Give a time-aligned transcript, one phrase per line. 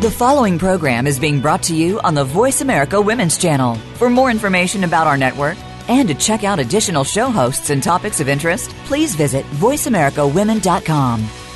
[0.00, 3.74] The following program is being brought to you on the Voice America Women's Channel.
[3.96, 8.20] For more information about our network and to check out additional show hosts and topics
[8.20, 11.47] of interest, please visit VoiceAmericaWomen.com.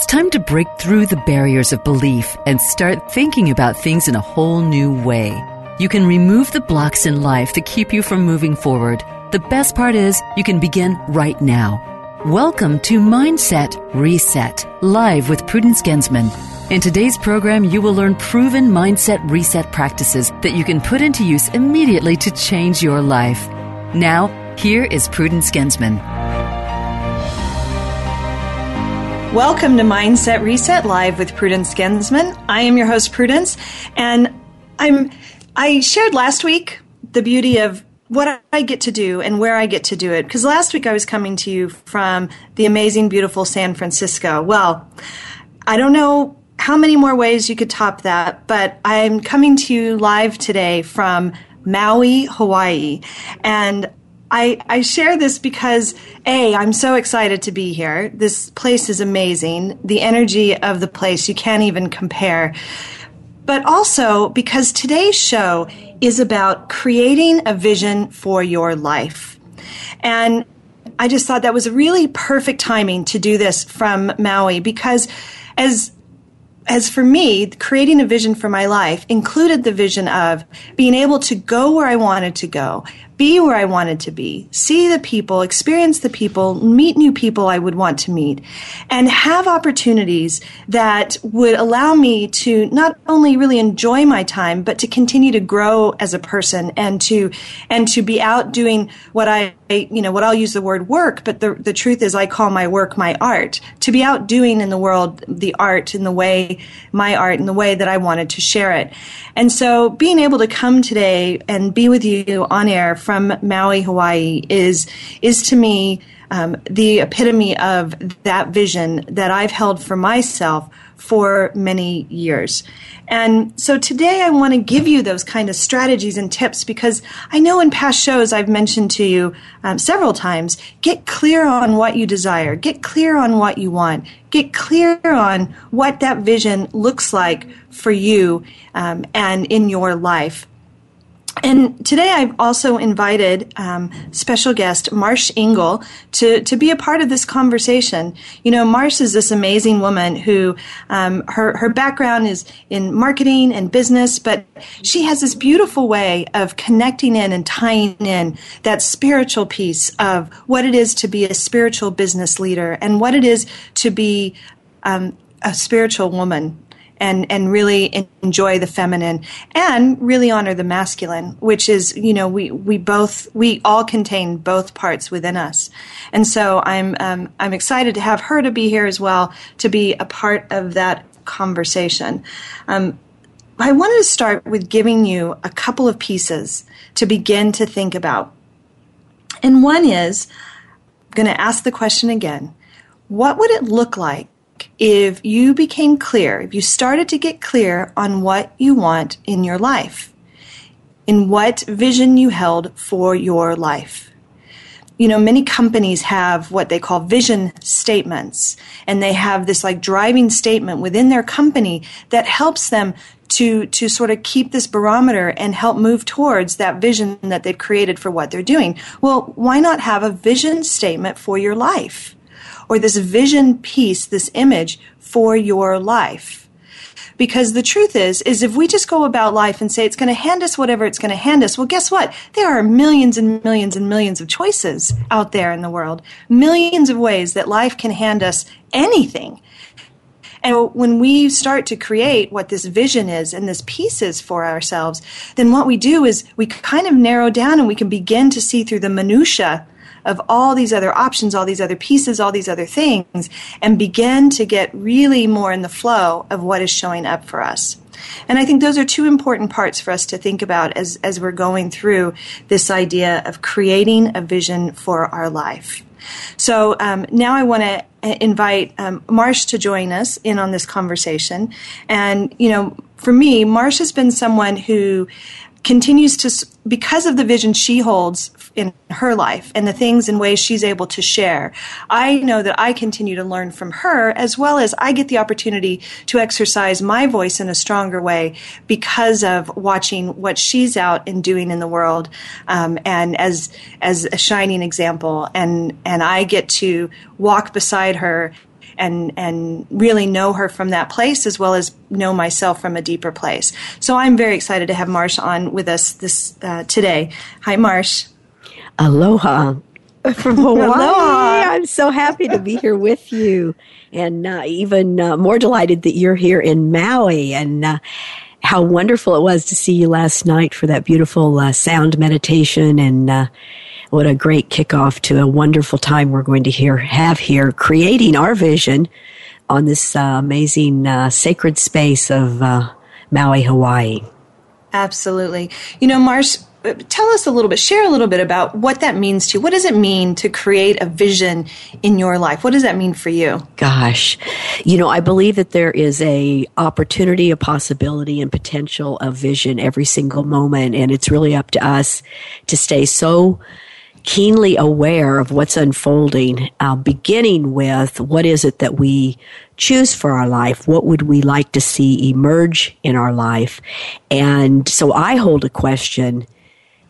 [0.00, 4.14] It's time to break through the barriers of belief and start thinking about things in
[4.14, 5.28] a whole new way.
[5.78, 9.04] You can remove the blocks in life that keep you from moving forward.
[9.30, 11.78] The best part is you can begin right now.
[12.24, 16.30] Welcome to Mindset Reset, live with Prudence Gensman.
[16.70, 21.26] In today's program, you will learn proven mindset reset practices that you can put into
[21.26, 23.46] use immediately to change your life.
[23.94, 26.39] Now, here is Prudence Gensman.
[29.34, 32.36] Welcome to Mindset Reset Live with Prudence Gensman.
[32.48, 33.56] I am your host, Prudence,
[33.96, 34.34] and
[34.76, 35.12] I'm.
[35.54, 36.80] I shared last week
[37.12, 40.24] the beauty of what I get to do and where I get to do it.
[40.24, 44.42] Because last week I was coming to you from the amazing, beautiful San Francisco.
[44.42, 44.90] Well,
[45.64, 49.72] I don't know how many more ways you could top that, but I'm coming to
[49.72, 51.34] you live today from
[51.64, 53.00] Maui, Hawaii.
[53.44, 53.92] And
[54.30, 58.10] I, I share this because A, I'm so excited to be here.
[58.10, 59.78] This place is amazing.
[59.82, 62.54] The energy of the place, you can't even compare.
[63.44, 65.68] But also because today's show
[66.00, 69.40] is about creating a vision for your life.
[70.00, 70.44] And
[70.98, 75.08] I just thought that was a really perfect timing to do this from Maui because
[75.56, 75.92] as
[76.66, 80.44] as for me, creating a vision for my life included the vision of
[80.76, 82.84] being able to go where I wanted to go,
[83.20, 87.48] be where I wanted to be, see the people, experience the people, meet new people
[87.48, 88.40] I would want to meet,
[88.88, 94.78] and have opportunities that would allow me to not only really enjoy my time, but
[94.78, 97.30] to continue to grow as a person and to,
[97.68, 101.22] and to be out doing what I, you know, what I'll use the word work,
[101.22, 103.60] but the, the truth is I call my work my art.
[103.80, 106.58] To be out doing in the world the art in the way,
[106.90, 108.94] my art in the way that I wanted to share it.
[109.36, 113.82] And so being able to come today and be with you on air from Maui,
[113.82, 114.86] Hawaii is,
[115.20, 116.00] is to me,
[116.30, 122.62] um, the epitome of that vision that I've held for myself for many years.
[123.08, 127.02] And so today I want to give you those kind of strategies and tips because
[127.32, 129.34] I know in past shows I've mentioned to you
[129.64, 134.06] um, several times get clear on what you desire, get clear on what you want,
[134.30, 138.44] get clear on what that vision looks like for you
[138.76, 140.46] um, and in your life.
[141.42, 147.00] And today I've also invited um, special guest Marsh Engle to, to be a part
[147.00, 148.14] of this conversation.
[148.44, 150.56] You know, Marsh is this amazing woman who
[150.88, 154.44] um, her, her background is in marketing and business, but
[154.82, 160.32] she has this beautiful way of connecting in and tying in that spiritual piece of
[160.46, 164.34] what it is to be a spiritual business leader and what it is to be
[164.82, 166.58] um, a spiritual woman
[167.00, 172.28] and and really enjoy the feminine and really honor the masculine which is you know
[172.28, 175.70] we we both we all contain both parts within us.
[176.12, 179.68] And so i'm um, i'm excited to have her to be here as well to
[179.68, 182.22] be a part of that conversation.
[182.68, 182.98] Um,
[183.58, 186.64] i wanted to start with giving you a couple of pieces
[186.96, 188.34] to begin to think about.
[189.42, 190.28] And one is
[191.06, 192.54] i'm going to ask the question again.
[193.08, 194.28] What would it look like
[194.78, 199.44] if you became clear, if you started to get clear on what you want in
[199.44, 200.12] your life,
[201.06, 204.10] in what vision you held for your life.
[204.96, 208.56] You know, many companies have what they call vision statements,
[208.86, 212.94] and they have this like driving statement within their company that helps them
[213.30, 217.56] to to sort of keep this barometer and help move towards that vision that they've
[217.56, 218.78] created for what they're doing.
[219.00, 222.14] Well, why not have a vision statement for your life?
[222.70, 226.48] Or this vision piece, this image for your life.
[227.16, 230.08] Because the truth is, is if we just go about life and say it's going
[230.08, 232.14] to hand us whatever it's going to hand us, well, guess what?
[232.34, 236.00] There are millions and millions and millions of choices out there in the world.
[236.28, 239.42] Millions of ways that life can hand us anything.
[240.42, 244.46] And when we start to create what this vision is and this piece is for
[244.46, 245.02] ourselves,
[245.34, 248.40] then what we do is we kind of narrow down and we can begin to
[248.40, 249.66] see through the minutia
[250.04, 253.30] of all these other options, all these other pieces, all these other things,
[253.62, 257.42] and begin to get really more in the flow of what is showing up for
[257.42, 257.76] us.
[258.28, 261.20] And I think those are two important parts for us to think about as, as
[261.20, 262.14] we're going through
[262.48, 265.84] this idea of creating a vision for our life.
[266.36, 267.84] So um, now I want to
[268.24, 271.52] invite um, Marsh to join us in on this conversation.
[271.88, 275.08] And, you know, for me, Marsh has been someone who
[275.62, 280.18] continues to, because of the vision she holds in her life and the things and
[280.18, 281.52] ways she's able to share,
[281.88, 285.18] I know that I continue to learn from her as well as I get the
[285.18, 288.34] opportunity to exercise my voice in a stronger way
[288.66, 292.08] because of watching what she's out and doing in the world,
[292.48, 295.28] um, and as as a shining example.
[295.34, 298.32] And and I get to walk beside her
[298.80, 302.82] and and really know her from that place as well as know myself from a
[302.82, 303.52] deeper place.
[303.78, 307.12] So I'm very excited to have Marsh on with us this uh, today.
[307.42, 308.06] Hi, Marsh.
[308.78, 309.54] Aloha
[310.14, 310.66] from Hawaii.
[310.66, 311.52] Aloha.
[311.52, 313.54] I'm so happy to be here with you,
[313.92, 317.64] and uh, even uh, more delighted that you're here in Maui and.
[317.64, 317.78] Uh,
[318.42, 322.78] how wonderful it was to see you last night for that beautiful uh, sound meditation
[322.78, 323.26] and uh,
[323.90, 328.16] what a great kickoff to a wonderful time we're going to hear, have here creating
[328.16, 328.88] our vision
[329.48, 332.72] on this uh, amazing uh, sacred space of uh,
[333.10, 334.00] Maui, Hawaii.
[334.72, 335.50] Absolutely.
[335.80, 336.38] You know, Marsh,
[336.88, 339.42] tell us a little bit, share a little bit about what that means to you.
[339.42, 341.46] What does it mean to create a vision
[341.82, 342.44] in your life?
[342.44, 343.44] What does that mean for you?
[343.56, 344.16] Gosh,
[344.64, 349.58] you know, I believe that there is a opportunity, a possibility, and potential of vision
[349.58, 352.04] every single moment, and it's really up to us
[352.46, 353.40] to stay so
[354.04, 359.18] keenly aware of what's unfolding, uh, beginning with what is it that we
[359.56, 360.66] choose for our life?
[360.66, 363.60] What would we like to see emerge in our life?
[364.10, 366.26] And so I hold a question,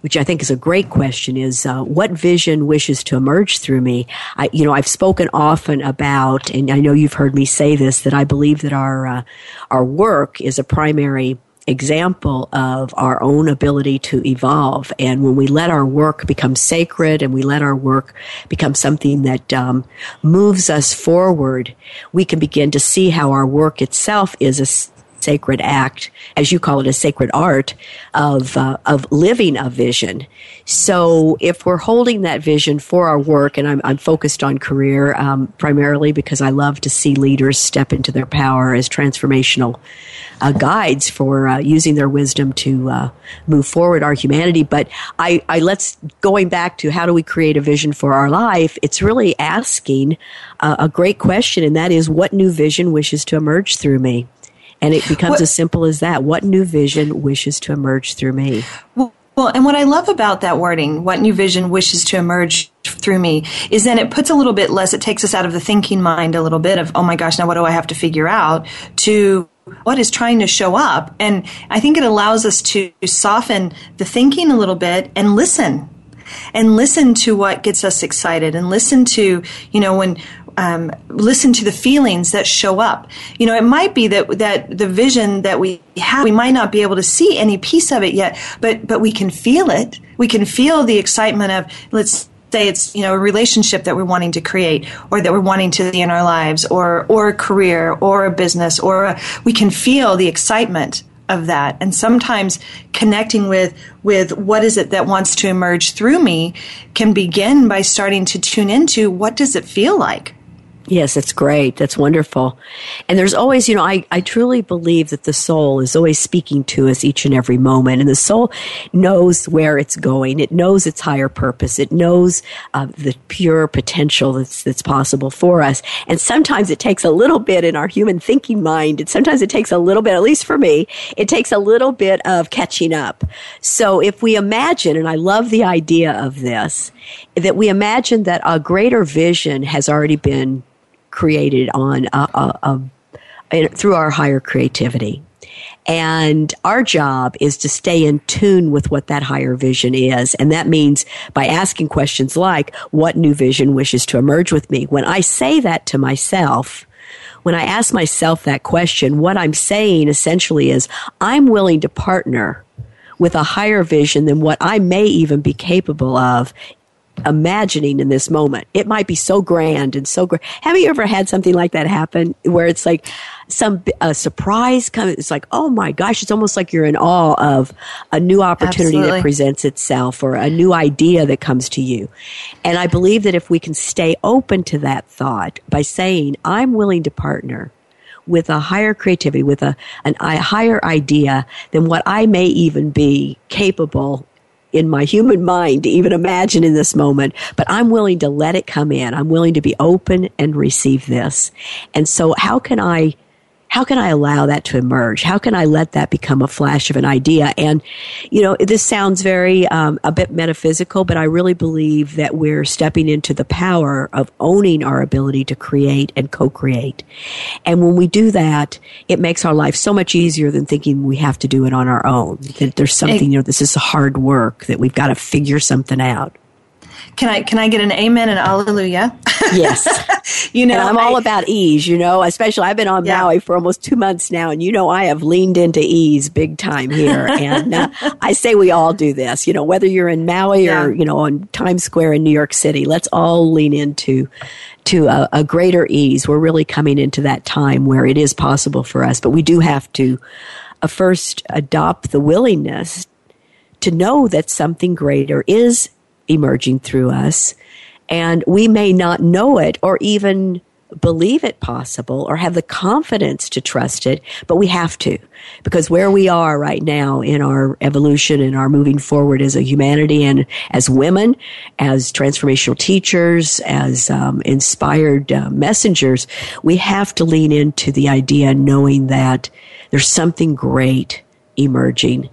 [0.03, 3.81] which I think is a great question, is uh, what vision wishes to emerge through
[3.81, 4.07] me?
[4.37, 8.03] I, you know, I've spoken often about, and I know you've heard me say this,
[8.03, 9.23] that I believe that our uh,
[9.71, 14.93] our work is a primary example of our own ability to evolve.
[14.99, 18.15] And when we let our work become sacred and we let our work
[18.49, 19.85] become something that um,
[20.23, 21.75] moves us forward,
[22.13, 26.59] we can begin to see how our work itself is a sacred act, as you
[26.59, 27.75] call it, a sacred art
[28.15, 30.27] of uh, of living a vision.
[30.65, 35.15] So, if we're holding that vision for our work, and I'm, I'm focused on career
[35.15, 39.81] um, primarily because I love to see leaders step into their power as transformational
[40.41, 43.11] uh, guides for uh, using their wisdom to uh,
[43.47, 44.63] move forward our humanity.
[44.63, 44.89] But
[45.19, 48.79] I, I let's going back to how do we create a vision for our life?
[48.83, 50.17] It's really asking
[50.61, 54.27] a great question, and that is, what new vision wishes to emerge through me?
[54.83, 56.23] And it becomes what, as simple as that.
[56.23, 58.65] What new vision wishes to emerge through me?
[58.95, 62.71] Well, well, and what I love about that wording, what new vision wishes to emerge
[62.85, 65.53] through me, is then it puts a little bit less, it takes us out of
[65.53, 67.87] the thinking mind a little bit of, oh my gosh, now what do I have
[67.87, 68.67] to figure out
[68.97, 69.49] to
[69.85, 71.15] what is trying to show up.
[71.19, 75.89] And I think it allows us to soften the thinking a little bit and listen
[76.55, 79.43] and listen to what gets us excited and listen to,
[79.73, 80.17] you know, when
[80.57, 83.09] um, listen to the feelings that show up.
[83.39, 86.73] You know, it might be that that the vision that we have, we might not
[86.73, 90.01] be able to see any piece of it yet, but but we can feel it.
[90.17, 94.05] We can feel the excitement of let's say it's you know a relationship that we're
[94.05, 97.35] wanting to create or that we're wanting to see in our lives or or a
[97.35, 102.59] career or a business or a, we can feel the excitement of that and sometimes
[102.93, 106.53] connecting with with what is it that wants to emerge through me
[106.95, 110.35] can begin by starting to tune into what does it feel like
[110.87, 111.77] Yes, that's great.
[111.77, 112.59] That's wonderful.
[113.07, 116.65] And there's always, you know, I, I truly believe that the soul is always speaking
[116.65, 118.01] to us each and every moment.
[118.01, 118.51] And the soul
[118.93, 120.41] knows where it's going.
[120.41, 121.79] It knows its higher purpose.
[121.79, 122.43] It knows
[122.75, 125.83] uh, the pure potential that's, that's possible for us.
[126.09, 129.01] And sometimes it takes a little bit in our human thinking mind.
[129.01, 131.93] And sometimes it takes a little bit, at least for me, it takes a little
[131.93, 133.23] bit of catching up.
[133.61, 136.91] So if we imagine, and I love the idea of this,
[137.37, 140.63] that we imagine that a greater vision has already been
[141.11, 142.29] created on a,
[142.63, 142.81] a,
[143.53, 145.23] a, through our higher creativity.
[145.87, 150.35] And our job is to stay in tune with what that higher vision is.
[150.37, 154.85] And that means by asking questions like, what new vision wishes to emerge with me?
[154.85, 156.87] When I say that to myself,
[157.43, 160.89] when I ask myself that question, what I'm saying essentially is,
[161.21, 162.63] I'm willing to partner
[163.19, 166.55] with a higher vision than what I may even be capable of
[167.27, 168.67] imagining in this moment.
[168.75, 170.43] It might be so grand and so great.
[170.43, 173.07] Have you ever had something like that happen where it's like
[173.49, 175.15] some a surprise comes?
[175.15, 177.73] It's like, oh my gosh, it's almost like you're in awe of
[178.13, 179.11] a new opportunity Absolutely.
[179.11, 182.09] that presents itself or a new idea that comes to you.
[182.65, 186.73] And I believe that if we can stay open to that thought by saying, I'm
[186.73, 187.73] willing to partner
[188.27, 192.91] with a higher creativity, with a, an, a higher idea than what I may even
[192.91, 194.27] be capable
[194.73, 198.55] in my human mind to even imagine in this moment, but I'm willing to let
[198.55, 199.15] it come in.
[199.15, 201.51] I'm willing to be open and receive this.
[201.95, 203.15] And so how can I
[203.71, 205.23] how can I allow that to emerge?
[205.23, 207.55] How can I let that become a flash of an idea?
[207.57, 207.81] And,
[208.31, 212.65] you know, this sounds very, um, a bit metaphysical, but I really believe that we're
[212.65, 217.05] stepping into the power of owning our ability to create and co-create.
[217.65, 221.17] And when we do that, it makes our life so much easier than thinking we
[221.19, 222.39] have to do it on our own.
[222.59, 226.01] That there's something, you know, this is hard work, that we've got to figure something
[226.01, 226.37] out.
[227.21, 229.15] Can I can I get an amen and hallelujah?
[229.53, 229.87] Yes.
[230.55, 231.87] you know, and I'm I, all about ease.
[231.87, 233.21] You know, especially I've been on yeah.
[233.21, 236.57] Maui for almost two months now, and you know I have leaned into ease big
[236.57, 237.27] time here.
[237.31, 237.91] and uh,
[238.23, 239.47] I say we all do this.
[239.47, 240.83] You know, whether you're in Maui yeah.
[240.83, 244.27] or you know on Times Square in New York City, let's all lean into
[244.85, 246.27] to a, a greater ease.
[246.27, 249.61] We're really coming into that time where it is possible for us, but we do
[249.61, 250.19] have to
[250.81, 253.07] uh, first adopt the willingness
[253.81, 255.91] to know that something greater is
[256.31, 257.55] emerging through us.
[258.09, 260.61] And we may not know it or even
[261.01, 265.19] believe it possible or have the confidence to trust it, but we have to.
[265.63, 269.63] Because where we are right now in our evolution and our moving forward as a
[269.63, 271.37] humanity and as women,
[271.79, 276.27] as transformational teachers, as um, inspired uh, messengers,
[276.63, 279.49] we have to lean into the idea knowing that
[279.91, 281.23] there's something great
[281.57, 282.29] emerging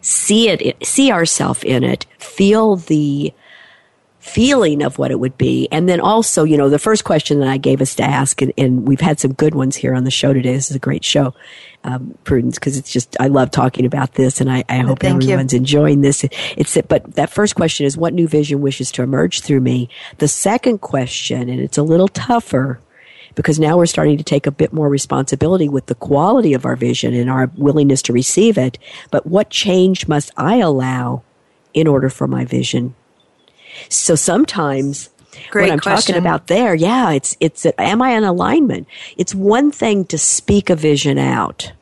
[0.00, 3.32] see it, see ourselves in it, feel the
[4.22, 5.68] feeling of what it would be.
[5.72, 8.52] And then also, you know, the first question that I gave us to ask, and,
[8.56, 10.52] and we've had some good ones here on the show today.
[10.52, 11.34] This is a great show,
[11.82, 15.24] um, Prudence, because it's just, I love talking about this and I, I hope Thank
[15.24, 15.58] everyone's you.
[15.58, 16.24] enjoying this.
[16.56, 19.88] It's, but that first question is what new vision wishes to emerge through me?
[20.18, 22.80] The second question, and it's a little tougher,
[23.34, 26.76] because now we're starting to take a bit more responsibility with the quality of our
[26.76, 28.78] vision and our willingness to receive it.
[29.10, 31.22] But what change must I allow
[31.74, 32.94] in order for my vision
[33.88, 35.10] so sometimes
[35.50, 36.14] Great what I'm question.
[36.14, 38.86] talking about there, yeah, it's it's am I in alignment?
[39.16, 41.72] It's one thing to speak a vision out.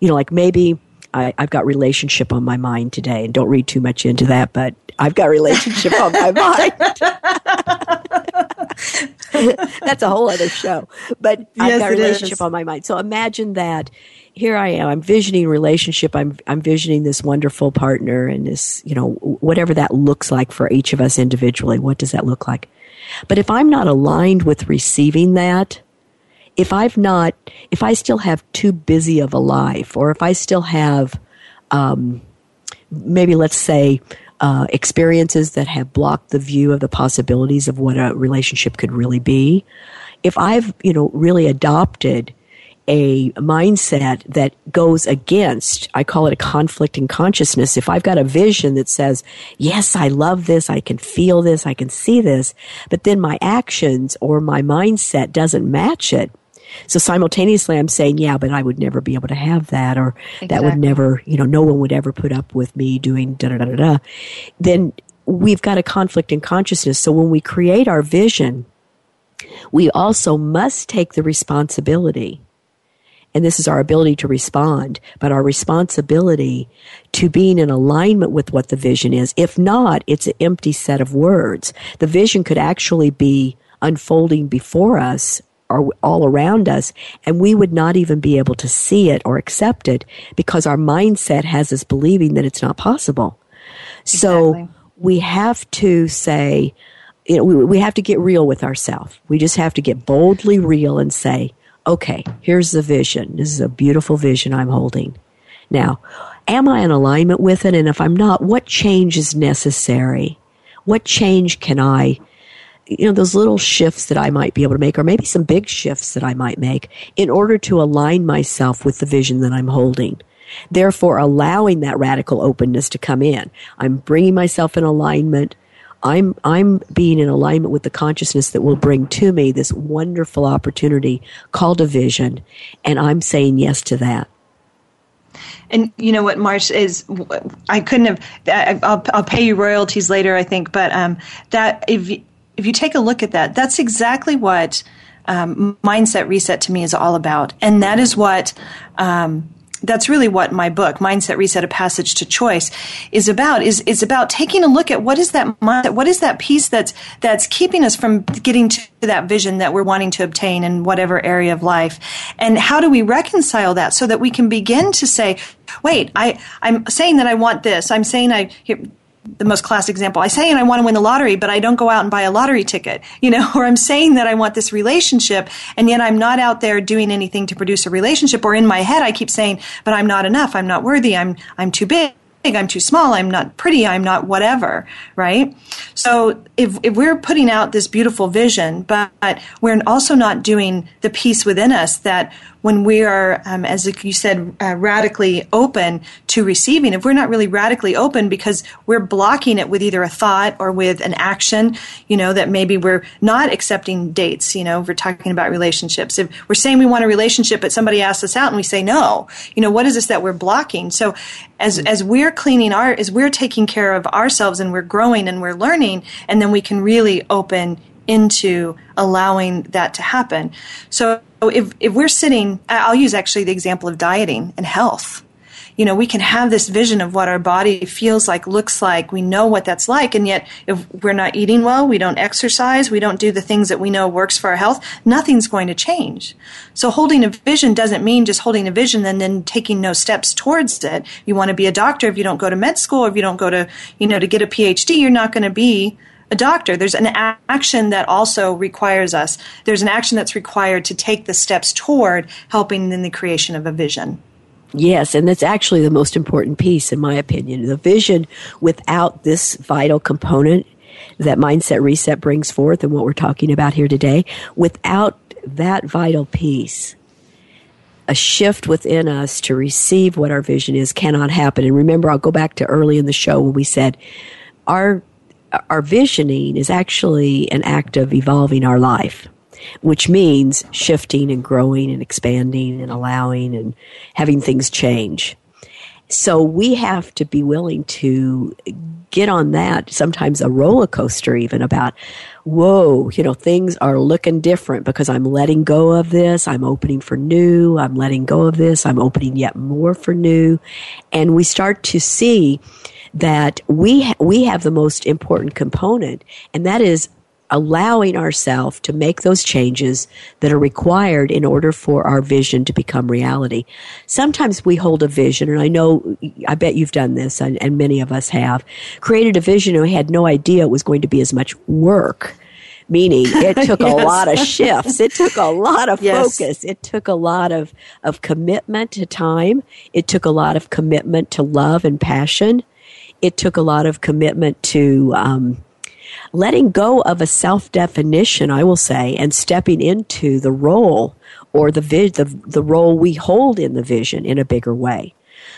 [0.00, 0.78] You know, like maybe
[1.12, 4.52] I, have got relationship on my mind today, and don't read too much into that,
[4.52, 6.72] but I've got relationship on my mind.
[9.80, 10.88] That's a whole other show.
[11.20, 12.84] But yes, I've got relationship on my mind.
[12.84, 13.90] So imagine that
[14.36, 14.86] here I am.
[14.86, 16.14] I'm visioning relationship.
[16.14, 20.70] I'm I'm visioning this wonderful partner and this, you know, whatever that looks like for
[20.70, 21.78] each of us individually.
[21.78, 22.68] What does that look like?
[23.28, 25.80] But if I'm not aligned with receiving that,
[26.56, 27.34] if I've not,
[27.70, 31.18] if I still have too busy of a life, or if I still have,
[31.70, 32.20] um,
[32.90, 34.02] maybe let's say,
[34.40, 38.92] uh, experiences that have blocked the view of the possibilities of what a relationship could
[38.92, 39.64] really be,
[40.22, 42.34] if I've, you know, really adopted
[42.88, 47.76] a mindset that goes against, I call it a conflict in consciousness.
[47.76, 49.24] If I've got a vision that says,
[49.58, 52.54] yes, I love this, I can feel this, I can see this,
[52.88, 56.30] but then my actions or my mindset doesn't match it.
[56.86, 60.14] So simultaneously I'm saying, yeah, but I would never be able to have that or
[60.40, 60.48] exactly.
[60.48, 63.48] that would never, you know, no one would ever put up with me doing da
[63.48, 63.98] da da da da.
[64.60, 64.92] Then
[65.26, 66.98] we've got a conflict in consciousness.
[66.98, 68.66] So when we create our vision,
[69.72, 72.40] we also must take the responsibility
[73.36, 76.70] and this is our ability to respond, but our responsibility
[77.12, 79.34] to being in alignment with what the vision is.
[79.36, 81.74] If not, it's an empty set of words.
[81.98, 86.94] The vision could actually be unfolding before us or all around us,
[87.26, 90.78] and we would not even be able to see it or accept it because our
[90.78, 93.38] mindset has us believing that it's not possible.
[94.00, 94.18] Exactly.
[94.18, 96.72] So we have to say,
[97.26, 99.18] you know, we, we have to get real with ourselves.
[99.28, 101.52] We just have to get boldly real and say,
[101.86, 103.36] okay, here's the vision.
[103.36, 105.16] This is a beautiful vision I'm holding.
[105.70, 106.00] Now,
[106.48, 107.74] am I in alignment with it?
[107.74, 110.38] And if I'm not, what change is necessary?
[110.84, 112.18] What change can I,
[112.86, 115.42] you know, those little shifts that I might be able to make, or maybe some
[115.42, 119.52] big shifts that I might make in order to align myself with the vision that
[119.52, 120.20] I'm holding?
[120.70, 123.50] Therefore, allowing that radical openness to come in.
[123.78, 125.56] I'm bringing myself in alignment
[126.06, 130.46] I'm I'm being in alignment with the consciousness that will bring to me this wonderful
[130.46, 132.40] opportunity called a vision,
[132.84, 134.28] and I'm saying yes to that.
[135.68, 137.04] And you know what, Marsh is.
[137.68, 138.80] I couldn't have.
[138.84, 140.70] I'll I'll pay you royalties later, I think.
[140.70, 141.18] But um,
[141.50, 142.08] that if
[142.56, 144.84] if you take a look at that, that's exactly what
[145.26, 148.54] um, mindset reset to me is all about, and that is what
[148.96, 152.70] um, that's really what my book mindset reset a passage to choice
[153.12, 156.20] is about is is about taking a look at what is that mindset what is
[156.20, 160.24] that piece that's that's keeping us from getting to that vision that we're wanting to
[160.24, 161.98] obtain in whatever area of life.
[162.38, 165.38] And how do we reconcile that so that we can begin to say
[165.82, 167.90] wait i i'm saying that i want this.
[167.90, 168.50] I'm saying i
[169.38, 170.22] the most classic example.
[170.22, 172.10] I say and I want to win the lottery, but I don't go out and
[172.10, 175.88] buy a lottery ticket, you know, or I'm saying that I want this relationship and
[175.88, 179.02] yet I'm not out there doing anything to produce a relationship or in my head
[179.02, 180.54] I keep saying, but I'm not enough.
[180.54, 181.16] I'm not worthy.
[181.16, 182.14] I'm, I'm too big.
[182.54, 184.86] I'm too small, I'm not pretty, I'm not whatever,
[185.16, 185.56] right?
[185.94, 189.10] So if, if we're putting out this beautiful vision, but
[189.60, 192.32] we're also not doing the piece within us that
[192.66, 197.28] when we are, um, as you said, uh, radically open to receiving, if we're not
[197.28, 201.76] really radically open because we're blocking it with either a thought or with an action,
[202.08, 206.18] you know, that maybe we're not accepting dates, you know, if we're talking about relationships.
[206.18, 208.82] If we're saying we want a relationship, but somebody asks us out and we say
[208.82, 210.90] no, you know, what is this that we're blocking?
[210.90, 211.14] So
[211.60, 215.40] as, as we're cleaning our, as we're taking care of ourselves and we're growing and
[215.40, 220.50] we're learning, and then we can really open into allowing that to happen.
[220.90, 225.22] So Oh, if, if we're sitting, I'll use actually the example of dieting and health.
[225.76, 229.12] You know, we can have this vision of what our body feels like, looks like.
[229.12, 230.16] We know what that's like.
[230.16, 233.68] And yet, if we're not eating well, we don't exercise, we don't do the things
[233.68, 236.34] that we know works for our health, nothing's going to change.
[236.74, 240.34] So holding a vision doesn't mean just holding a vision and then taking no steps
[240.34, 241.06] towards it.
[241.26, 242.08] You want to be a doctor.
[242.08, 244.26] If you don't go to med school, if you don't go to, you know, to
[244.26, 245.96] get a PhD, you're not going to be
[246.30, 246.76] a doctor.
[246.76, 249.38] There's an action that also requires us.
[249.64, 253.66] There's an action that's required to take the steps toward helping in the creation of
[253.66, 254.22] a vision.
[254.72, 257.66] Yes, and that's actually the most important piece, in my opinion.
[257.66, 258.26] The vision
[258.60, 260.66] without this vital component
[261.18, 264.24] that Mindset Reset brings forth and what we're talking about here today,
[264.56, 266.96] without that vital piece,
[268.08, 271.64] a shift within us to receive what our vision is cannot happen.
[271.64, 273.96] And remember, I'll go back to early in the show when we said
[274.66, 275.02] our
[275.70, 279.28] our visioning is actually an act of evolving our life,
[279.80, 283.74] which means shifting and growing and expanding and allowing and
[284.14, 285.36] having things change.
[286.08, 288.56] So we have to be willing to
[289.10, 291.94] get on that, sometimes a roller coaster even about,
[292.44, 296.46] whoa, you know, things are looking different because I'm letting go of this.
[296.46, 297.78] I'm opening for new.
[297.78, 298.84] I'm letting go of this.
[298.84, 300.60] I'm opening yet more for new.
[301.12, 302.60] And we start to see
[303.14, 307.08] that we ha- we have the most important component, and that is
[307.50, 310.08] allowing ourselves to make those changes
[310.40, 313.64] that are required in order for our vision to become reality.
[314.06, 316.16] Sometimes we hold a vision, and I know,
[316.48, 318.64] I bet you've done this, and, and many of us have,
[319.00, 321.54] created a vision and we had no idea it was going to be as much
[321.66, 322.36] work
[322.88, 323.92] meaning it took yes.
[323.92, 325.00] a lot of shifts.
[325.00, 326.38] It took a lot of yes.
[326.38, 326.62] focus.
[326.62, 329.64] It took a lot of, of commitment to time.
[329.92, 332.62] It took a lot of commitment to love and passion
[333.22, 335.64] it took a lot of commitment to um,
[336.32, 341.16] letting go of a self definition, I will say, and stepping into the role
[341.52, 345.14] or the, vi- the the role we hold in the vision in a bigger way.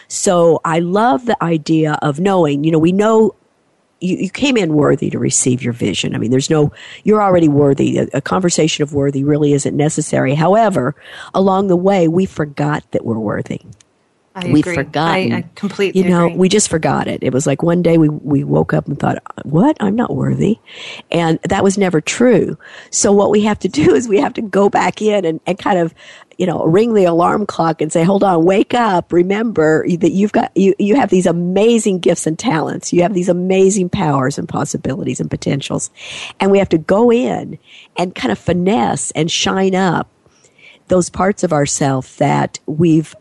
[0.09, 2.65] So I love the idea of knowing.
[2.65, 3.35] You know, we know
[4.01, 6.15] you, you, came in worthy to receive your vision.
[6.15, 6.73] I mean, there's no,
[7.05, 7.99] you're already worthy.
[7.99, 10.35] A, a, conversation of worthy really isn't necessary.
[10.35, 10.95] However,
[11.35, 13.61] along the way, we forgot that we're worthy.
[14.45, 14.75] I We've agree.
[14.75, 15.33] forgotten.
[15.33, 16.37] I, I completely You know, agree.
[16.39, 17.23] we just forgot it.
[17.23, 19.77] It was like one day we, we woke up and thought, what?
[19.81, 20.59] I'm not worthy.
[21.11, 22.59] And that was never true.
[22.91, 25.59] So what we have to do is we have to go back in and, and
[25.59, 25.95] kind of,
[26.39, 29.13] you know, ring the alarm clock and say, hold on, wake up.
[29.13, 32.93] Remember that you've got, you, you have these amazing gifts and talents.
[32.93, 35.91] You have these amazing powers and possibilities and potentials.
[36.39, 37.59] And we have to go in
[37.97, 40.09] and kind of finesse and shine up
[40.87, 43.15] those parts of ourselves that we've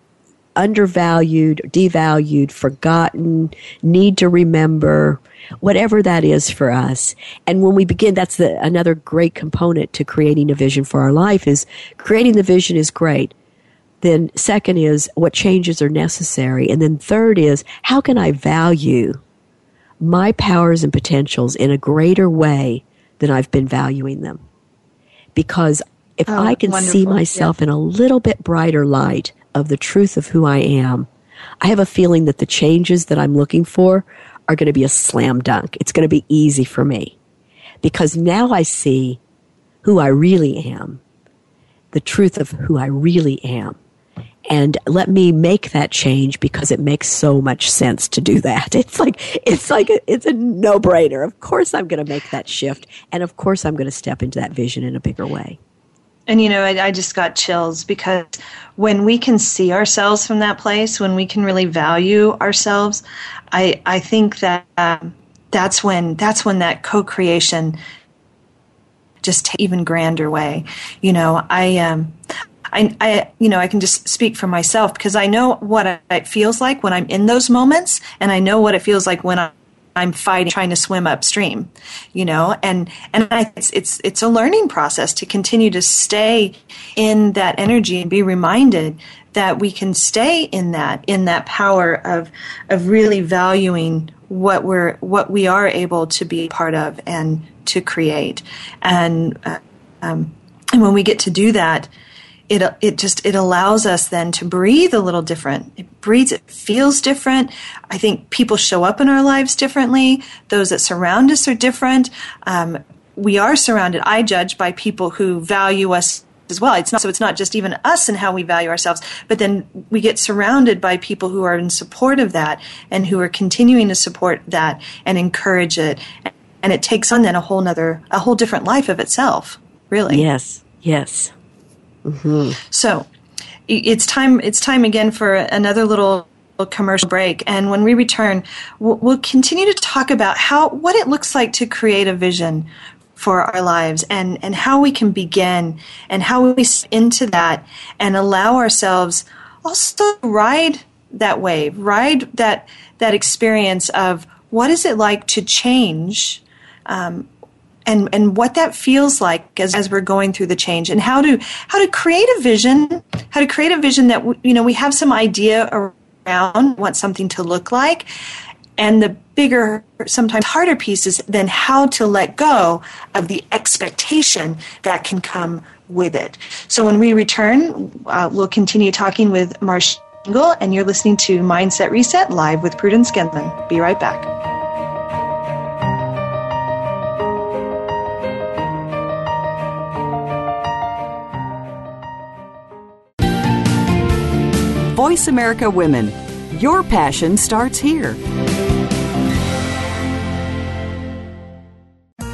[0.57, 5.21] undervalued, devalued, forgotten, need to remember,
[5.59, 7.15] whatever that is for us.
[7.45, 11.13] And when we begin, that's the, another great component to creating a vision for our
[11.13, 11.65] life is
[11.97, 13.33] creating the vision is great.
[14.01, 16.69] Then second is what changes are necessary.
[16.69, 19.13] And then third is how can I value
[19.99, 22.83] my powers and potentials in a greater way
[23.19, 24.39] than I've been valuing them?
[25.33, 25.81] Because
[26.17, 26.91] if oh, I can wonderful.
[26.91, 27.65] see myself yeah.
[27.65, 31.07] in a little bit brighter light, of the truth of who I am,
[31.61, 34.05] I have a feeling that the changes that I'm looking for
[34.47, 35.77] are going to be a slam dunk.
[35.79, 37.17] It's going to be easy for me
[37.81, 39.19] because now I see
[39.81, 41.01] who I really am,
[41.91, 43.75] the truth of who I really am.
[44.49, 48.75] And let me make that change because it makes so much sense to do that.
[48.75, 49.15] It's like,
[49.45, 51.25] it's like, a, it's a no brainer.
[51.25, 52.87] Of course I'm going to make that shift.
[53.11, 55.59] And of course I'm going to step into that vision in a bigger way.
[56.27, 58.25] And you know, I, I, just got chills because
[58.75, 63.01] when we can see ourselves from that place, when we can really value ourselves,
[63.51, 65.15] I I think that um,
[65.51, 67.77] that's when that's when that co-creation
[69.21, 70.65] just even grander way.
[71.01, 72.13] You know, I um,
[72.71, 76.27] I, I, you know, I can just speak for myself because I know what it
[76.27, 79.39] feels like when I'm in those moments, and I know what it feels like when
[79.39, 79.51] I'm
[80.13, 81.69] fighting, trying to swim upstream,
[82.13, 86.53] you know, and and I, it's it's it's a learning process to continue to stay
[86.95, 88.99] in that energy and be reminded
[89.33, 92.31] that we can stay in that in that power of
[92.69, 97.81] of really valuing what we're what we are able to be part of and to
[97.81, 98.41] create,
[98.81, 99.59] and uh,
[100.01, 100.33] um,
[100.73, 101.87] and when we get to do that
[102.49, 105.73] it it just it allows us then to breathe a little different.
[105.75, 107.51] It breathes, it feels different.
[107.91, 110.23] I think people show up in our lives differently.
[110.49, 112.09] Those that surround us are different.
[112.45, 112.83] Um,
[113.15, 116.75] we are surrounded, I judge, by people who value us as well.
[116.75, 119.67] It's not so it's not just even us and how we value ourselves, but then
[119.89, 123.89] we get surrounded by people who are in support of that and who are continuing
[123.89, 125.99] to support that and encourage it.
[126.63, 130.21] And it takes on then a whole nother a whole different life of itself, really.
[130.21, 130.63] Yes.
[130.81, 131.33] Yes.
[132.07, 132.51] Mm-hmm.
[132.71, 133.05] So
[133.67, 134.39] it's time.
[134.39, 136.27] It's time again for another little
[136.69, 138.43] commercial break, and when we return,
[138.79, 142.65] we'll, continue to talk about how what it looks like to create a vision
[143.13, 147.67] for our lives and, and how we can begin and how we into that
[147.99, 149.25] and allow ourselves
[149.65, 150.79] also ride
[151.11, 156.43] that wave, ride that that experience of what is it like to change
[156.85, 157.27] um,
[157.87, 161.21] and and what that feels like as, as we're going through the change and how
[161.21, 164.73] to how to create a vision how to create a vision that you know we
[164.73, 168.05] have some idea around what something to look like
[168.77, 172.81] and the bigger sometimes harder piece is then how to let go
[173.15, 178.91] of the expectation that can come with it so when we return uh, we'll continue
[178.91, 183.69] talking with Marsh Engle and you're listening to Mindset Reset live with Prudence Gensman.
[183.69, 184.66] Be right back.
[194.97, 196.11] Voice America Women.
[196.59, 198.15] Your passion starts here.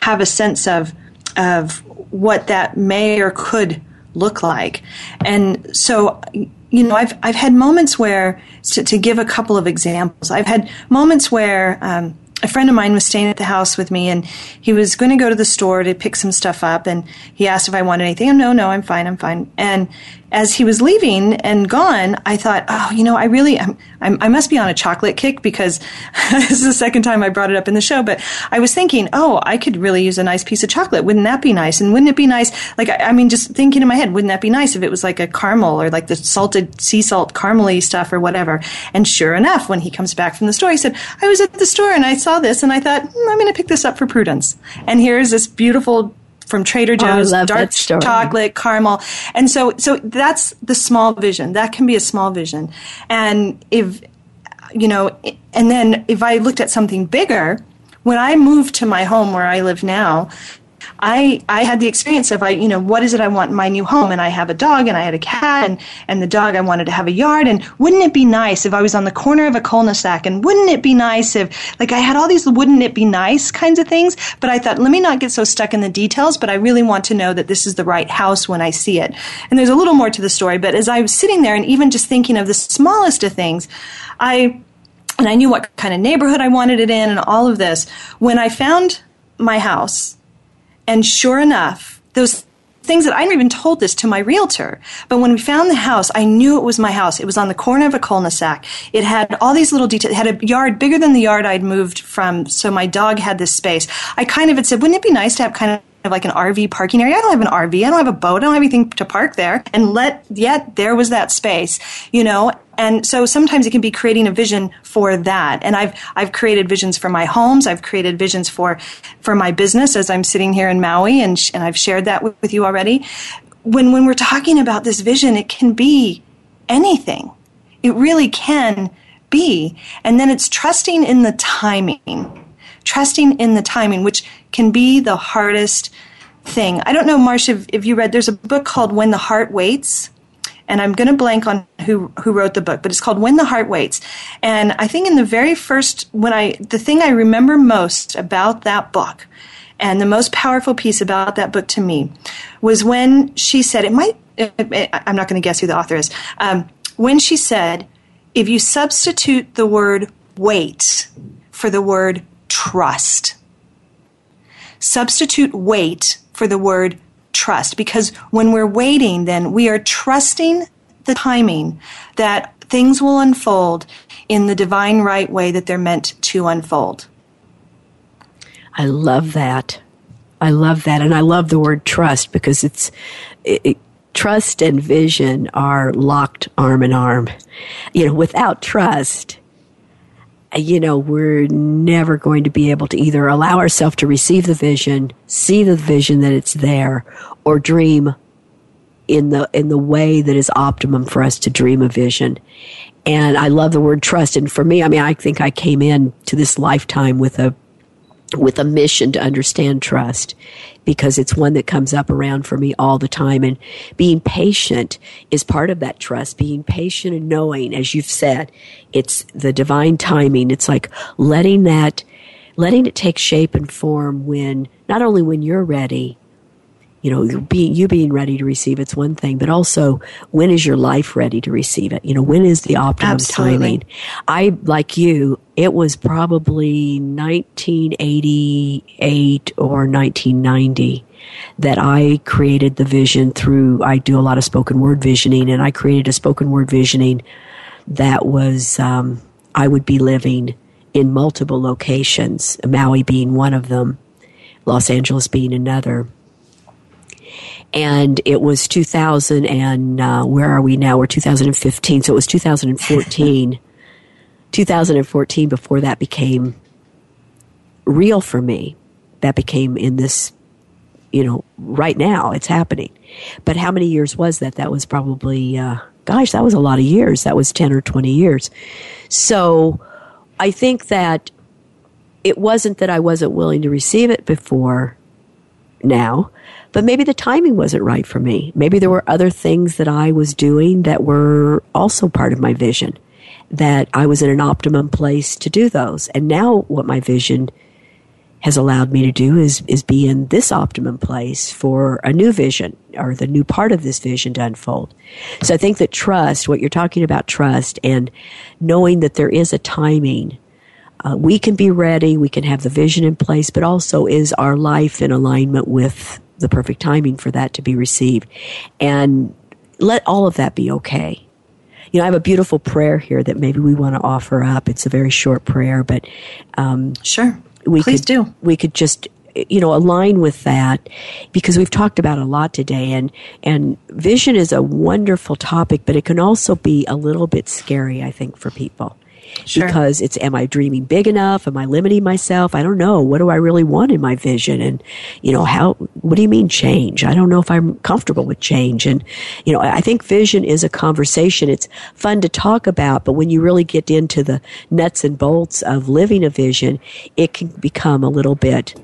[0.00, 0.92] have a sense of
[1.36, 1.78] of
[2.12, 3.80] what that may or could
[4.14, 4.82] look like.
[5.24, 9.66] And so, you know, I've I've had moments where to, to give a couple of
[9.66, 10.30] examples.
[10.30, 13.90] I've had moments where um, a friend of mine was staying at the house with
[13.90, 16.86] me and he was going to go to the store to pick some stuff up
[16.86, 17.04] and
[17.34, 18.30] he asked if I wanted anything.
[18.30, 19.50] Oh, no, no, I'm fine, I'm fine.
[19.56, 19.88] And
[20.32, 24.18] as he was leaving and gone, I thought, oh, you know, I really, I'm, I'm,
[24.20, 25.78] i must be on a chocolate kick because
[26.30, 28.02] this is the second time I brought it up in the show.
[28.02, 31.04] But I was thinking, oh, I could really use a nice piece of chocolate.
[31.04, 31.80] Wouldn't that be nice?
[31.80, 32.50] And wouldn't it be nice?
[32.78, 34.90] Like, I, I mean, just thinking in my head, wouldn't that be nice if it
[34.90, 38.62] was like a caramel or like the salted sea salt caramely stuff or whatever?
[38.94, 41.52] And sure enough, when he comes back from the store, he said, I was at
[41.52, 43.84] the store and I saw this and I thought, mm, I'm going to pick this
[43.84, 44.56] up for Prudence.
[44.86, 46.14] And here's this beautiful
[46.46, 49.00] from Trader oh, Joe's, oh, dark chocolate, caramel.
[49.34, 51.52] And so, so that's the small vision.
[51.52, 52.72] That can be a small vision.
[53.08, 54.00] And if,
[54.72, 55.16] you know,
[55.52, 57.64] and then if I looked at something bigger,
[58.02, 60.28] when I moved to my home where I live now,
[61.02, 63.56] I I had the experience of I you know what is it I want in
[63.56, 64.12] my new home?
[64.12, 66.60] And I have a dog and I had a cat and and the dog I
[66.60, 67.48] wanted to have a yard.
[67.48, 70.26] And wouldn't it be nice if I was on the corner of a cul-de-sac?
[70.26, 73.50] And wouldn't it be nice if like I had all these wouldn't it be nice
[73.50, 74.16] kinds of things?
[74.38, 76.84] But I thought let me not get so stuck in the details but I really
[76.84, 79.12] want to know that this is the right house when I see it.
[79.50, 81.64] And there's a little more to the story but as I was sitting there and
[81.64, 83.66] even just thinking of the smallest of things
[84.20, 84.60] I
[85.18, 87.88] and I knew what kind of neighborhood I wanted it in and all of this.
[88.18, 89.02] When I found
[89.38, 90.16] my house
[90.86, 92.44] and sure enough, those
[92.82, 94.80] things that I hadn't even told this to my realtor.
[95.08, 97.20] But when we found the house, I knew it was my house.
[97.20, 98.64] It was on the corner of a cul-de-sac.
[98.92, 100.12] It had all these little details.
[100.12, 103.38] It had a yard bigger than the yard I'd moved from, so my dog had
[103.38, 103.86] this space.
[104.16, 105.80] I kind of had said, wouldn't it be nice to have kind of
[106.10, 107.16] like an RV parking area.
[107.16, 107.86] I don't have an RV.
[107.86, 108.36] I don't have a boat.
[108.36, 109.62] I don't have anything to park there.
[109.72, 111.78] And let, yet there was that space,
[112.12, 115.62] you know, and so sometimes it can be creating a vision for that.
[115.62, 117.66] And I've, I've created visions for my homes.
[117.66, 118.78] I've created visions for,
[119.20, 122.22] for my business as I'm sitting here in Maui and, sh- and I've shared that
[122.22, 123.06] with, with you already.
[123.62, 126.22] When, when we're talking about this vision, it can be
[126.68, 127.30] anything.
[127.82, 128.90] It really can
[129.30, 129.76] be.
[130.02, 132.42] And then it's trusting in the timing
[132.84, 135.92] trusting in the timing, which can be the hardest
[136.44, 136.80] thing.
[136.82, 139.52] I don't know, Marcia, if, if you read, there's a book called When the Heart
[139.52, 140.10] Waits.
[140.68, 143.36] And I'm going to blank on who, who wrote the book, but it's called When
[143.36, 144.00] the Heart Waits.
[144.42, 148.62] And I think in the very first, when I, the thing I remember most about
[148.62, 149.26] that book
[149.78, 152.12] and the most powerful piece about that book to me
[152.60, 155.76] was when she said, it might, it, it, I'm not going to guess who the
[155.76, 157.86] author is, um, when she said,
[158.34, 161.08] if you substitute the word wait
[161.50, 162.22] for the word
[162.52, 163.34] trust.
[164.78, 166.98] Substitute wait for the word
[167.32, 170.66] trust because when we're waiting, then we are trusting
[171.04, 171.80] the timing
[172.16, 173.86] that things will unfold
[174.28, 177.06] in the divine right way that they're meant to unfold.
[178.74, 179.80] I love that.
[180.40, 181.00] I love that.
[181.00, 182.90] And I love the word trust because it's
[183.44, 183.78] it, it,
[184.12, 187.28] trust and vision are locked arm in arm.
[187.94, 189.38] You know, without trust,
[190.54, 194.54] you know, we're never going to be able to either allow ourselves to receive the
[194.54, 197.04] vision, see the vision that it's there,
[197.44, 198.14] or dream
[199.08, 202.38] in the in the way that is optimum for us to dream a vision.
[203.04, 204.36] And I love the word trust.
[204.36, 207.54] And for me, I mean, I think I came in to this lifetime with a
[208.36, 210.34] with a mission to understand trust
[210.84, 213.44] because it's one that comes up around for me all the time.
[213.44, 213.58] And
[213.96, 214.98] being patient
[215.30, 216.38] is part of that trust.
[216.38, 218.50] Being patient and knowing, as you've said,
[218.92, 220.50] it's the divine timing.
[220.50, 222.04] It's like letting that,
[222.56, 226.18] letting it take shape and form when, not only when you're ready,
[227.02, 230.00] you know, being, you being ready to receive it's one thing, but also
[230.30, 232.04] when is your life ready to receive it?
[232.04, 233.58] You know, when is the optimum Absolutely.
[233.58, 233.82] timing?
[234.28, 241.04] I, like you, it was probably 1988 or 1990
[241.58, 245.60] that I created the vision through, I do a lot of spoken word visioning and
[245.60, 247.22] I created a spoken word visioning
[247.88, 249.20] that was, um,
[249.56, 250.54] I would be living
[250.94, 253.98] in multiple locations, Maui being one of them,
[254.66, 256.06] Los Angeles being another
[257.74, 260.98] and it was 2000 and uh, where are we now?
[260.98, 263.58] We're 2015, so it was 2014.
[264.52, 266.54] 2014 before that became
[267.84, 268.76] real for me.
[269.20, 270.32] That became in this,
[271.10, 272.92] you know, right now it's happening.
[273.44, 274.56] But how many years was that?
[274.56, 277.24] That was probably, uh, gosh, that was a lot of years.
[277.24, 278.50] That was 10 or 20 years.
[279.08, 279.80] So
[280.38, 281.30] I think that
[282.24, 284.96] it wasn't that I wasn't willing to receive it before
[285.82, 286.30] now
[286.72, 288.52] but maybe the timing wasn't right for me.
[288.54, 292.54] Maybe there were other things that I was doing that were also part of my
[292.54, 292.98] vision,
[293.50, 296.08] that I was in an optimum place to do those.
[296.08, 297.50] And now what my vision
[298.40, 302.32] has allowed me to do is, is be in this optimum place for a new
[302.32, 304.92] vision or the new part of this vision to unfold.
[305.42, 308.10] So I think that trust, what you're talking about trust and
[308.60, 310.38] knowing that there is a timing
[311.04, 314.32] uh, we can be ready, we can have the vision in place, but also is
[314.34, 318.28] our life in alignment with the perfect timing for that to be received.
[318.78, 319.34] And
[319.78, 321.26] let all of that be okay.
[321.90, 324.68] You know, I have a beautiful prayer here that maybe we want to offer up.
[324.68, 326.06] It's a very short prayer, but
[326.56, 328.34] um, sure, we please could, do.
[328.42, 330.88] We could just you know align with that
[331.32, 333.10] because we've talked about a lot today and
[333.42, 338.02] and vision is a wonderful topic but it can also be a little bit scary
[338.02, 338.94] i think for people
[339.44, 339.66] Sure.
[339.66, 341.46] Because it's, am I dreaming big enough?
[341.46, 342.54] Am I limiting myself?
[342.54, 343.00] I don't know.
[343.00, 344.60] What do I really want in my vision?
[344.60, 344.82] And,
[345.22, 347.04] you know, how, what do you mean change?
[347.04, 348.86] I don't know if I'm comfortable with change.
[348.86, 349.02] And,
[349.44, 351.48] you know, I think vision is a conversation.
[351.48, 355.62] It's fun to talk about, but when you really get into the nuts and bolts
[355.62, 356.78] of living a vision,
[357.16, 358.74] it can become a little bit,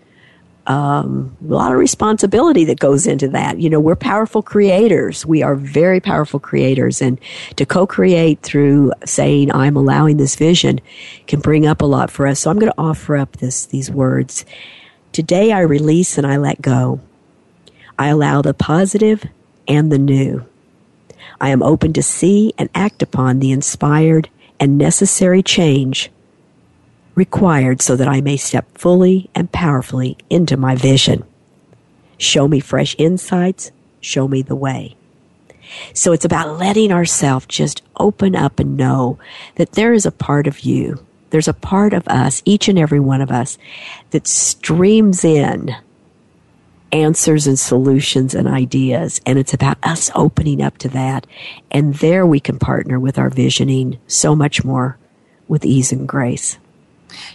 [0.69, 3.59] um, a lot of responsibility that goes into that.
[3.59, 5.25] You know, we're powerful creators.
[5.25, 7.01] We are very powerful creators.
[7.01, 7.19] And
[7.57, 10.81] to co create through saying, I'm allowing this vision
[11.27, 12.41] can bring up a lot for us.
[12.41, 14.45] So I'm going to offer up this, these words.
[15.13, 17.01] Today I release and I let go.
[17.99, 19.25] I allow the positive
[19.67, 20.45] and the new.
[21.41, 24.29] I am open to see and act upon the inspired
[24.61, 26.11] and necessary change
[27.19, 31.25] required so that I may step fully and powerfully into my vision.
[32.17, 34.97] Show me fresh insights, show me the way.
[35.93, 39.19] So it's about letting ourselves just open up and know
[39.57, 43.01] that there is a part of you, there's a part of us, each and every
[43.01, 43.59] one of us,
[44.13, 45.77] that streams in
[46.91, 49.21] answers and solutions and ideas.
[49.27, 51.27] And it's about us opening up to that.
[51.71, 54.97] And there we can partner with our visioning so much more
[55.49, 56.59] with ease and grace.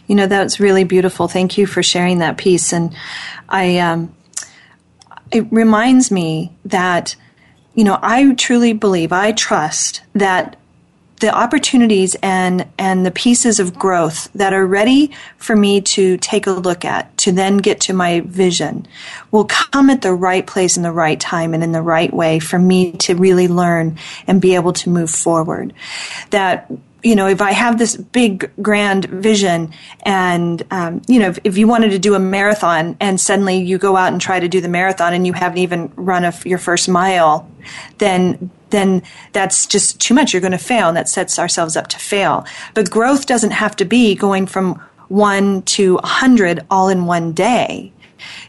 [0.08, 1.28] You know, that's really beautiful.
[1.28, 2.74] Thank you for sharing that piece.
[2.74, 2.96] And
[3.50, 4.14] I, um,
[5.32, 7.16] it reminds me that,
[7.74, 10.58] you know, I truly believe, I trust that
[11.24, 16.48] the opportunities and and the pieces of growth that are ready for me to take
[16.48, 18.86] a look at to then get to my vision
[19.32, 22.40] will come at the right place in the right time and in the right way
[22.40, 23.98] for me to really learn
[24.28, 25.72] and be able to move forward
[26.32, 26.70] that
[27.04, 29.74] you know, if I have this big grand vision
[30.04, 33.78] and, um, you know, if, if, you wanted to do a marathon and suddenly you
[33.78, 36.58] go out and try to do the marathon and you haven't even run a, your
[36.58, 37.50] first mile,
[38.00, 40.34] then, then that's just too much.
[40.34, 42.46] You're going to fail and that sets ourselves up to fail.
[42.74, 47.34] But growth doesn't have to be going from one to a hundred all in one
[47.34, 47.93] day.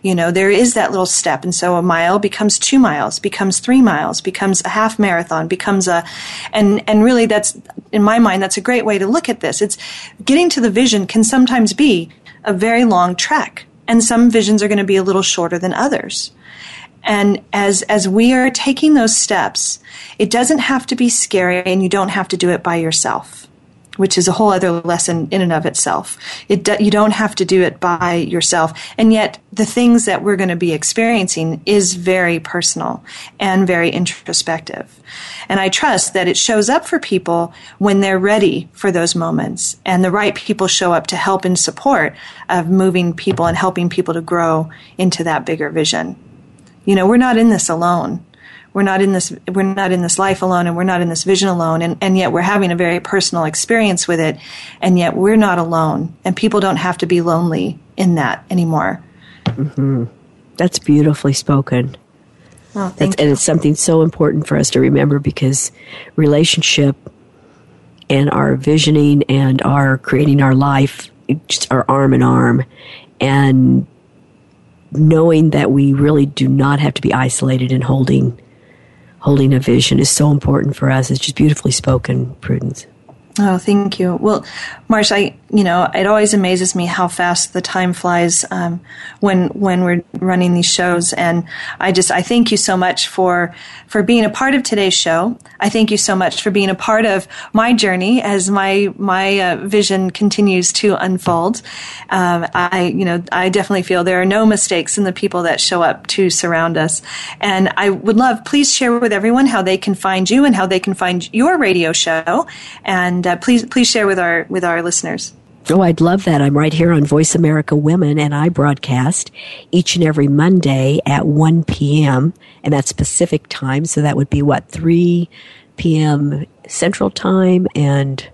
[0.02, 1.44] You know, there is that little step.
[1.44, 5.88] And so a mile becomes two miles, becomes three miles, becomes a half marathon, becomes
[5.88, 6.04] a,
[6.52, 7.58] and, and really that's,
[7.92, 9.62] in my mind, that's a great way to look at this.
[9.62, 9.78] It's
[10.24, 12.10] getting to the vision can sometimes be
[12.44, 13.66] a very long trek.
[13.86, 16.32] And some visions are going to be a little shorter than others.
[17.02, 19.78] And as, as we are taking those steps,
[20.18, 23.46] it doesn't have to be scary and you don't have to do it by yourself
[23.96, 26.18] which is a whole other lesson in and of itself.
[26.48, 28.72] It you don't have to do it by yourself.
[28.98, 33.04] And yet the things that we're going to be experiencing is very personal
[33.38, 35.00] and very introspective.
[35.48, 39.76] And I trust that it shows up for people when they're ready for those moments
[39.84, 42.14] and the right people show up to help in support
[42.48, 46.16] of moving people and helping people to grow into that bigger vision.
[46.84, 48.24] You know, we're not in this alone
[48.74, 51.24] we're not in this we're not in this life alone and we're not in this
[51.24, 51.80] vision alone.
[51.80, 54.36] And, and yet we're having a very personal experience with it.
[54.82, 56.14] And yet we're not alone.
[56.24, 59.02] And people don't have to be lonely in that anymore.
[59.44, 60.04] Mm-hmm.
[60.56, 61.96] that's beautifully spoken.
[62.74, 65.70] Oh, thank and it's something so important for us to remember because
[66.16, 66.96] relationship
[68.10, 71.10] and our visioning and our creating our life
[71.46, 72.64] just are arm in arm.
[73.20, 73.86] And
[74.90, 78.40] knowing that we really do not have to be isolated and holding
[79.24, 81.10] holding a vision is so important for us.
[81.10, 82.86] It's just beautifully spoken, Prudence.
[83.36, 84.14] Oh, thank you.
[84.14, 84.44] Well,
[84.86, 88.80] Marsh, I you know it always amazes me how fast the time flies um,
[89.18, 91.44] when when we're running these shows, and
[91.80, 93.52] I just I thank you so much for
[93.88, 95.36] for being a part of today's show.
[95.58, 99.40] I thank you so much for being a part of my journey as my my
[99.40, 101.60] uh, vision continues to unfold.
[102.10, 105.60] Um, I you know I definitely feel there are no mistakes in the people that
[105.60, 107.02] show up to surround us,
[107.40, 110.66] and I would love please share with everyone how they can find you and how
[110.66, 112.46] they can find your radio show
[112.84, 115.32] and and uh, please please share with our with our listeners.
[115.70, 116.42] Oh, I'd love that.
[116.42, 119.30] I'm right here on Voice America Women, and I broadcast
[119.70, 123.86] each and every Monday at 1 p.m., and that's Pacific time.
[123.86, 125.26] So that would be what, 3
[125.78, 126.44] p.m.
[126.68, 128.28] Central time and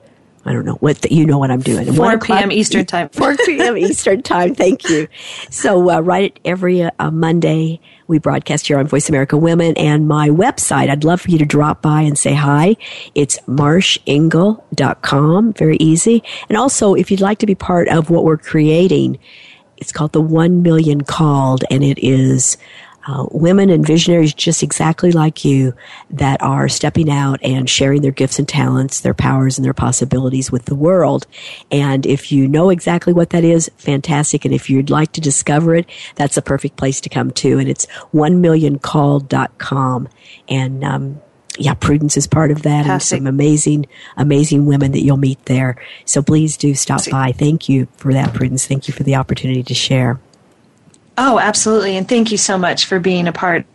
[0.50, 1.92] I don't know what the, you know what I'm doing.
[1.92, 2.50] 4 p.m.
[2.50, 3.08] Eastern time.
[3.10, 3.78] 4 p.m.
[3.78, 4.56] Eastern time.
[4.56, 5.06] Thank you.
[5.48, 10.28] So uh, right every uh, Monday we broadcast here on Voice America Women and my
[10.28, 10.90] website.
[10.90, 12.74] I'd love for you to drop by and say hi.
[13.14, 15.52] It's marshengle.com.
[15.52, 16.24] Very easy.
[16.48, 19.20] And also, if you'd like to be part of what we're creating,
[19.76, 22.56] it's called the 1 Million Called and it is
[23.06, 25.74] uh, women and visionaries just exactly like you
[26.10, 30.52] that are stepping out and sharing their gifts and talents, their powers and their possibilities
[30.52, 31.26] with the world.
[31.70, 34.44] And if you know exactly what that is, fantastic.
[34.44, 35.86] And if you'd like to discover it,
[36.16, 37.58] that's a perfect place to come to.
[37.58, 40.08] And it's 1millioncalled.com.
[40.48, 41.20] And, um,
[41.58, 43.18] yeah, Prudence is part of that, Fantastic.
[43.18, 43.86] and some amazing,
[44.16, 45.76] amazing women that you'll meet there.
[46.04, 47.32] So please do stop by.
[47.32, 48.66] Thank you for that, Prudence.
[48.66, 50.20] Thank you for the opportunity to share.
[51.18, 51.96] Oh, absolutely.
[51.96, 53.66] And thank you so much for being a part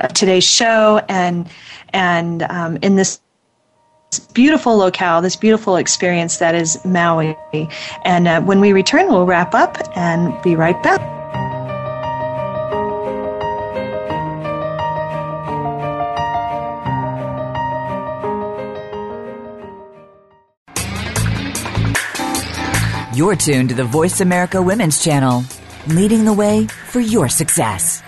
[0.00, 1.48] of today's show and
[1.92, 3.20] and um, in this
[4.32, 7.36] beautiful locale, this beautiful experience that is Maui.
[8.04, 11.00] And uh, when we return, we'll wrap up and be right back.
[23.14, 25.42] You're tuned to the Voice America Women's Channel
[25.88, 28.02] leading the way for your success.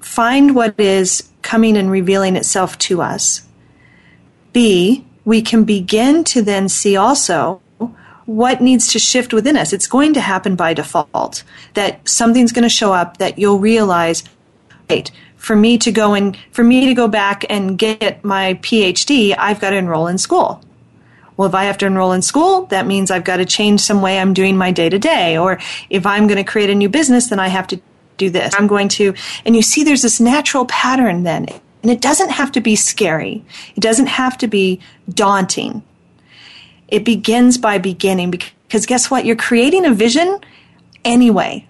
[0.00, 3.46] find what is coming and revealing itself to us.
[4.52, 7.62] B, we can begin to then see also
[8.26, 9.72] what needs to shift within us.
[9.72, 11.42] It's going to happen by default
[11.74, 14.24] that something's going to show up that you'll realize,
[14.88, 19.34] right, for me to go and for me to go back and get my PhD,
[19.36, 20.64] I've got to enroll in school
[21.36, 24.02] well, if I have to enroll in school, that means I've got to change some
[24.02, 25.36] way I'm doing my day to day.
[25.36, 25.58] Or
[25.90, 27.80] if I'm going to create a new business, then I have to
[28.16, 28.54] do this.
[28.56, 29.14] I'm going to,
[29.44, 31.46] and you see there's this natural pattern then.
[31.82, 33.44] And it doesn't have to be scary.
[33.76, 35.82] It doesn't have to be daunting.
[36.94, 39.24] It begins by beginning because guess what?
[39.24, 40.38] You're creating a vision
[41.04, 41.66] anyway.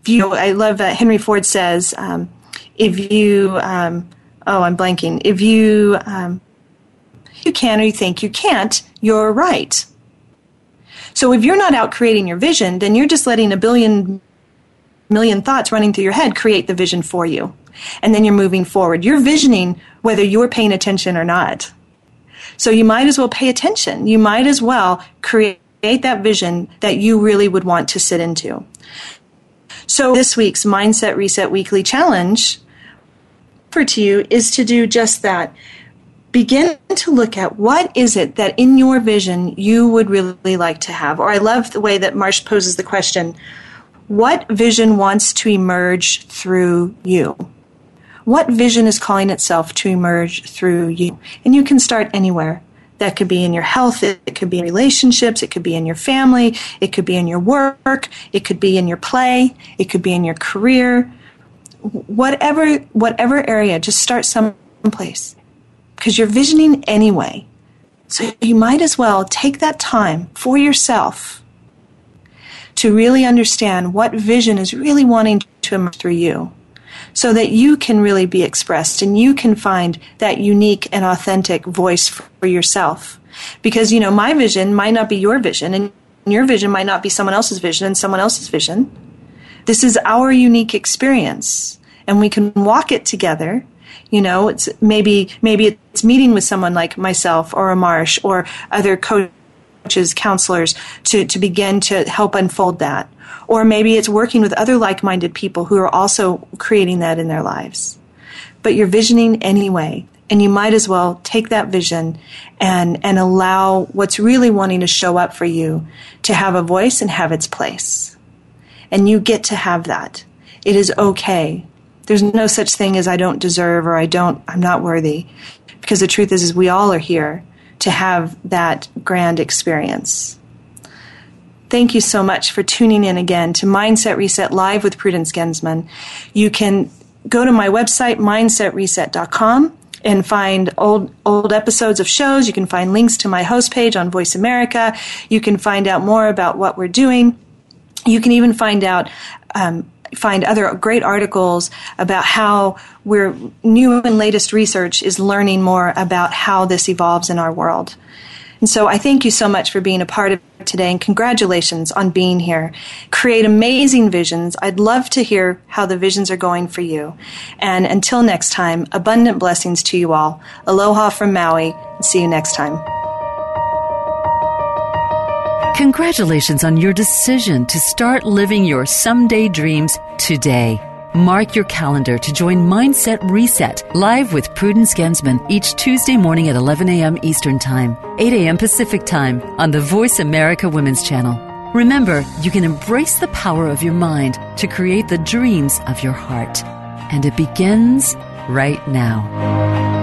[0.00, 2.30] If you, I love that Henry Ford says, um,
[2.76, 4.08] if you, um,
[4.46, 5.20] oh, I'm blanking.
[5.22, 6.40] If you, um,
[7.44, 9.84] you can or you think you can't, you're right.
[11.12, 14.22] So if you're not out creating your vision, then you're just letting a billion
[15.10, 17.54] million thoughts running through your head create the vision for you.
[18.00, 19.04] And then you're moving forward.
[19.04, 21.70] You're visioning whether you're paying attention or not.
[22.58, 24.06] So you might as well pay attention.
[24.06, 28.64] You might as well create that vision that you really would want to sit into.
[29.86, 32.58] So this week's Mindset Reset Weekly Challenge
[33.70, 35.54] for to you is to do just that.
[36.32, 40.80] Begin to look at what is it that in your vision you would really like
[40.80, 41.20] to have.
[41.20, 43.34] Or I love the way that Marsh poses the question,
[44.08, 47.36] what vision wants to emerge through you?
[48.28, 51.18] What vision is calling itself to emerge through you?
[51.46, 52.62] And you can start anywhere.
[52.98, 55.86] That could be in your health, it could be in relationships, it could be in
[55.86, 59.86] your family, it could be in your work, it could be in your play, it
[59.86, 61.10] could be in your career.
[61.80, 65.34] Whatever whatever area, just start someplace.
[65.96, 67.46] Because you're visioning anyway.
[68.08, 71.42] So you might as well take that time for yourself
[72.74, 76.52] to really understand what vision is really wanting to emerge through you
[77.18, 81.66] so that you can really be expressed and you can find that unique and authentic
[81.66, 83.18] voice for yourself.
[83.60, 85.90] Because, you know, my vision might not be your vision and
[86.26, 88.88] your vision might not be someone else's vision and someone else's vision.
[89.64, 93.66] This is our unique experience and we can walk it together.
[94.10, 98.46] You know, it's maybe, maybe it's meeting with someone like myself or a Marsh or
[98.70, 98.96] other
[99.88, 100.74] coaches, counselors
[101.04, 103.08] to, to begin to help unfold that.
[103.46, 107.28] Or maybe it's working with other like minded people who are also creating that in
[107.28, 107.98] their lives.
[108.62, 110.06] But you're visioning anyway.
[110.28, 112.18] And you might as well take that vision
[112.60, 115.86] and, and allow what's really wanting to show up for you
[116.24, 118.14] to have a voice and have its place.
[118.90, 120.22] And you get to have that.
[120.66, 121.66] It is okay.
[122.04, 125.26] There's no such thing as I don't deserve or I don't, I'm not worthy.
[125.80, 127.42] Because the truth is, is we all are here
[127.80, 130.38] to have that grand experience.
[131.70, 135.86] Thank you so much for tuning in again to Mindset Reset Live with Prudence Gensman.
[136.32, 136.90] You can
[137.28, 142.46] go to my website, mindsetreset.com, and find old old episodes of shows.
[142.46, 144.96] You can find links to my host page on Voice America.
[145.28, 147.38] You can find out more about what we're doing.
[148.06, 149.10] You can even find out
[149.54, 155.92] um, find other great articles about how we're new and latest research is learning more
[155.96, 157.96] about how this evolves in our world.
[158.60, 161.92] And so I thank you so much for being a part of today and congratulations
[161.92, 162.72] on being here.
[163.10, 164.56] Create amazing visions.
[164.60, 167.16] I'd love to hear how the visions are going for you.
[167.60, 170.42] And until next time, abundant blessings to you all.
[170.66, 171.74] Aloha from Maui.
[172.00, 172.97] See you next time.
[175.78, 180.80] Congratulations on your decision to start living your someday dreams today.
[181.14, 186.56] Mark your calendar to join Mindset Reset live with Prudence Gensman each Tuesday morning at
[186.56, 187.16] 11 a.m.
[187.22, 188.58] Eastern Time, 8 a.m.
[188.58, 191.38] Pacific Time on the Voice America Women's Channel.
[191.72, 196.12] Remember, you can embrace the power of your mind to create the dreams of your
[196.12, 196.64] heart.
[197.12, 198.16] And it begins
[198.48, 199.97] right now.